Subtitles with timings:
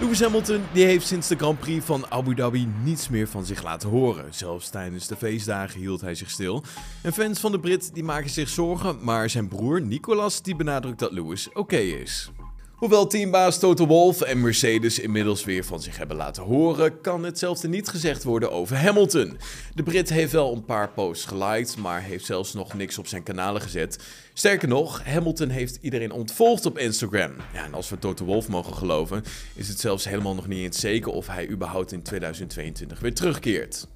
[0.00, 3.62] Lewis Hamilton die heeft sinds de Grand Prix van Abu Dhabi niets meer van zich
[3.62, 4.34] laten horen.
[4.34, 6.62] Zelfs tijdens de feestdagen hield hij zich stil.
[7.02, 10.98] En fans van de Brit die maken zich zorgen, maar zijn broer Nicolas die benadrukt
[10.98, 12.30] dat Lewis oké is.
[12.80, 17.68] Hoewel teambaas Toto Wolff en Mercedes inmiddels weer van zich hebben laten horen, kan hetzelfde
[17.68, 19.38] niet gezegd worden over Hamilton.
[19.74, 23.22] De Brit heeft wel een paar posts geliked, maar heeft zelfs nog niks op zijn
[23.22, 23.98] kanalen gezet.
[24.32, 27.32] Sterker nog, Hamilton heeft iedereen ontvolgd op Instagram.
[27.52, 29.22] Ja, en als we Toto Wolff mogen geloven,
[29.54, 33.86] is het zelfs helemaal nog niet eens zeker of hij überhaupt in 2022 weer terugkeert.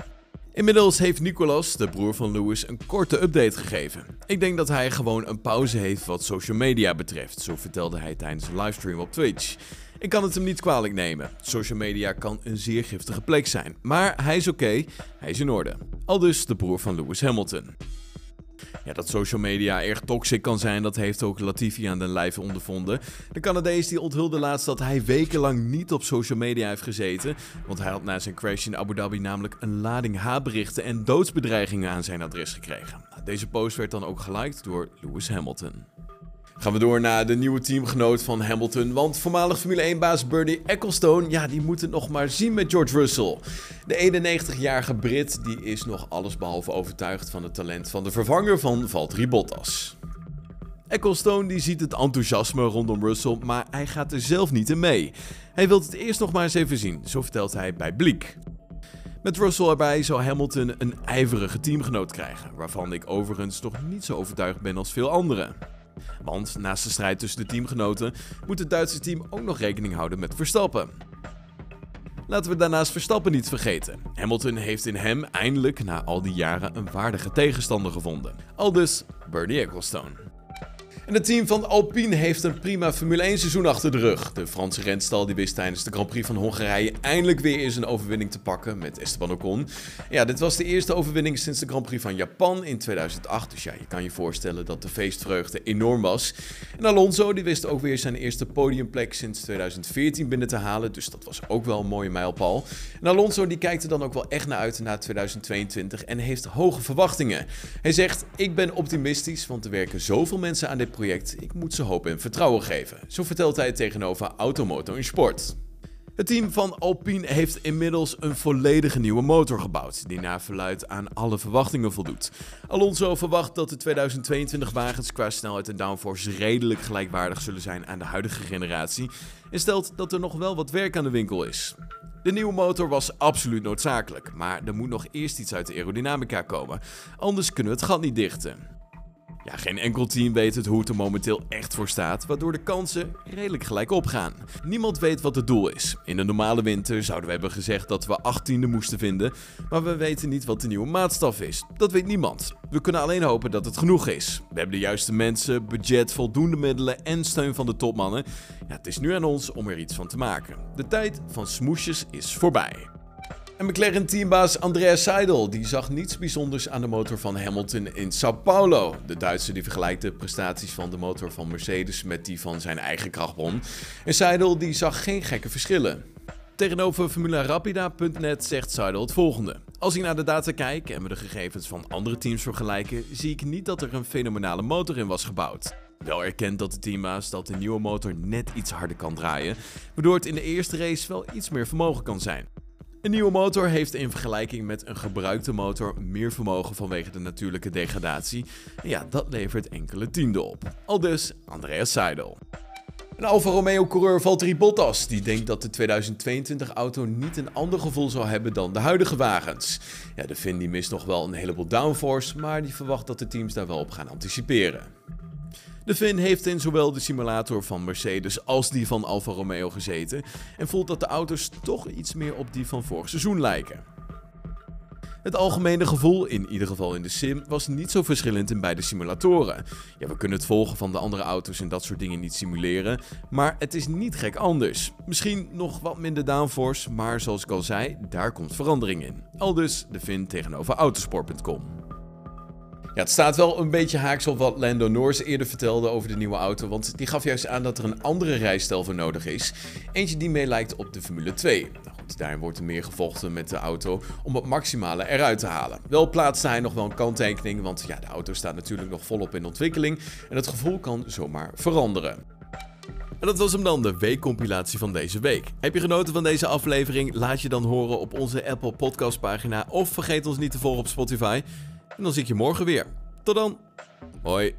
[0.54, 4.06] Inmiddels heeft Nicolas, de broer van Lewis, een korte update gegeven.
[4.26, 8.14] Ik denk dat hij gewoon een pauze heeft wat social media betreft, zo vertelde hij
[8.14, 9.56] tijdens een livestream op Twitch.
[9.98, 11.30] Ik kan het hem niet kwalijk nemen.
[11.40, 14.84] Social media kan een zeer giftige plek zijn, maar hij is oké,
[15.18, 15.76] hij is in orde.
[16.04, 17.74] Al dus de broer van Lewis Hamilton.
[18.84, 22.40] Ja, dat social media erg toxic kan zijn, dat heeft ook Latifi aan den lijve
[22.40, 23.00] ondervonden.
[23.32, 27.78] De Canadees die onthulde laatst dat hij wekenlang niet op social media heeft gezeten, want
[27.78, 32.04] hij had na zijn crash in Abu Dhabi namelijk een lading haatberichten en doodsbedreigingen aan
[32.04, 33.04] zijn adres gekregen.
[33.24, 35.72] Deze post werd dan ook geliked door Lewis Hamilton.
[36.58, 38.92] Gaan we door naar de nieuwe teamgenoot van Hamilton.
[38.92, 42.98] Want voormalig Formule 1-baas Bernie Ecclestone, ja, die moet het nog maar zien met George
[42.98, 43.38] Russell.
[43.86, 48.88] De 91-jarige Brit die is nog allesbehalve overtuigd van het talent van de vervanger van
[48.88, 49.96] Valtteri Bottas.
[50.88, 55.12] Ecclestone die ziet het enthousiasme rondom Russell, maar hij gaat er zelf niet in mee.
[55.54, 58.36] Hij wil het eerst nog maar eens even zien, zo vertelt hij bij Bleak.
[59.22, 64.16] Met Russell erbij zou Hamilton een ijverige teamgenoot krijgen, waarvan ik overigens nog niet zo
[64.16, 65.73] overtuigd ben als veel anderen.
[66.22, 68.12] Want naast de strijd tussen de teamgenoten
[68.46, 70.90] moet het Duitse team ook nog rekening houden met Verstappen.
[72.26, 74.00] Laten we daarnaast Verstappen niet vergeten.
[74.14, 78.34] Hamilton heeft in hem eindelijk na al die jaren een waardige tegenstander gevonden.
[78.56, 80.33] Aldus Bernie Ecclestone.
[81.06, 84.32] En het team van Alpine heeft een prima Formule 1 seizoen achter de rug.
[84.32, 87.86] De Franse renstal die wist tijdens de Grand Prix van Hongarije eindelijk weer eens een
[87.86, 89.68] overwinning te pakken met Esteban Ocon.
[90.10, 93.50] Ja, dit was de eerste overwinning sinds de Grand Prix van Japan in 2008.
[93.50, 96.34] Dus ja, je kan je voorstellen dat de feestvreugde enorm was.
[96.78, 100.92] En Alonso die wist ook weer zijn eerste podiumplek sinds 2014 binnen te halen.
[100.92, 102.64] Dus dat was ook wel een mooie mijlpaal.
[103.00, 106.44] En Alonso die kijkt er dan ook wel echt naar uit naar 2022 en heeft
[106.44, 107.46] hoge verwachtingen.
[107.82, 111.42] Hij zegt, ik ben optimistisch, want er werken zoveel mensen aan dit project.
[111.42, 112.98] Ik moet ze hoop en vertrouwen geven.
[113.08, 115.56] Zo vertelt hij tegenover Automoto in Sport.
[116.16, 121.14] Het team van Alpine heeft inmiddels een volledige nieuwe motor gebouwd, die naar verluid aan
[121.14, 122.30] alle verwachtingen voldoet.
[122.68, 127.98] Alonso verwacht dat de 2022 wagens qua snelheid en downforce redelijk gelijkwaardig zullen zijn aan
[127.98, 129.10] de huidige generatie
[129.50, 131.74] en stelt dat er nog wel wat werk aan de winkel is.
[132.22, 136.42] De nieuwe motor was absoluut noodzakelijk, maar er moet nog eerst iets uit de aerodynamica
[136.42, 136.80] komen,
[137.16, 138.73] anders kunnen we het gat niet dichten.
[139.44, 142.62] Ja, geen enkel team weet het hoe het er momenteel echt voor staat, waardoor de
[142.62, 144.32] kansen redelijk gelijk opgaan.
[144.62, 145.96] Niemand weet wat het doel is.
[146.04, 149.32] In de normale winter zouden we hebben gezegd dat we 18e moesten vinden,
[149.70, 151.64] maar we weten niet wat de nieuwe maatstaf is.
[151.76, 152.52] Dat weet niemand.
[152.70, 154.40] We kunnen alleen hopen dat het genoeg is.
[154.50, 158.24] We hebben de juiste mensen, budget, voldoende middelen en steun van de topmannen.
[158.68, 160.56] Ja, het is nu aan ons om er iets van te maken.
[160.74, 162.92] De tijd van smoesjes is voorbij.
[163.56, 168.32] En McLaren-teambaas Andrea Seidel die zag niets bijzonders aan de motor van Hamilton in Sao
[168.32, 168.96] Paulo.
[169.06, 172.78] De Duitser die vergelijkt de prestaties van de motor van Mercedes met die van zijn
[172.78, 173.62] eigen krachtbron.
[174.04, 176.04] En Seidel die zag geen gekke verschillen.
[176.54, 179.60] Tegenover FormulaRapida.net zegt Seidel het volgende.
[179.78, 183.30] Als ik naar de data kijk en we de gegevens van andere teams vergelijken, zie
[183.30, 185.74] ik niet dat er een fenomenale motor in was gebouwd.
[185.98, 189.56] Wel erkent dat de teambaas dat de nieuwe motor net iets harder kan draaien,
[189.94, 192.48] waardoor het in de eerste race wel iets meer vermogen kan zijn.
[193.04, 197.70] Een nieuwe motor heeft in vergelijking met een gebruikte motor meer vermogen vanwege de natuurlijke
[197.70, 198.44] degradatie.
[198.82, 200.74] En ja, dat levert enkele tienden op.
[200.84, 202.38] Al dus Andreas Seidel.
[203.16, 205.88] Een Alfa Romeo-coureur Valtteri Bottas die denkt dat de
[206.68, 209.80] 2022-auto niet een ander gevoel zal hebben dan de huidige wagens.
[210.16, 213.54] Ja, de Finn mist nog wel een heleboel downforce, maar die verwacht dat de teams
[213.54, 214.82] daar wel op gaan anticiperen.
[215.84, 220.22] De Finn heeft in zowel de simulator van Mercedes als die van Alfa Romeo gezeten
[220.56, 223.94] en voelt dat de auto's toch iets meer op die van vorig seizoen lijken.
[225.24, 228.82] Het algemene gevoel, in ieder geval in de sim, was niet zo verschillend in beide
[228.82, 229.64] simulatoren.
[229.98, 233.00] Ja, we kunnen het volgen van de andere auto's en dat soort dingen niet simuleren,
[233.30, 234.92] maar het is niet gek anders.
[235.06, 239.22] Misschien nog wat minder downforce, maar zoals ik al zei, daar komt verandering in.
[239.38, 241.73] Al dus de Finn tegenover autosport.com.
[242.94, 246.16] Ja, het staat wel een beetje haaks op wat Lando Norris eerder vertelde over de
[246.16, 249.52] nieuwe auto, want die gaf juist aan dat er een andere rijstijl voor nodig is.
[249.92, 251.70] Eentje die meer lijkt op de Formule 2.
[251.84, 255.46] Nou goed, daarin wordt er meer gevochten met de auto om het maximale eruit te
[255.46, 255.78] halen.
[255.88, 259.34] Wel plaatste hij nog wel een kanttekening, want ja, de auto staat natuurlijk nog volop
[259.34, 259.98] in ontwikkeling
[260.30, 262.24] en het gevoel kan zomaar veranderen.
[263.20, 265.46] En dat was hem dan, de weekcompilatie van deze week.
[265.60, 267.14] Heb je genoten van deze aflevering?
[267.14, 270.80] Laat je dan horen op onze Apple Podcast pagina of vergeet ons niet te volgen
[270.80, 271.42] op Spotify.
[271.96, 272.86] En dan zie ik je morgen weer.
[273.22, 273.58] Tot dan.
[274.22, 274.54] Hoi.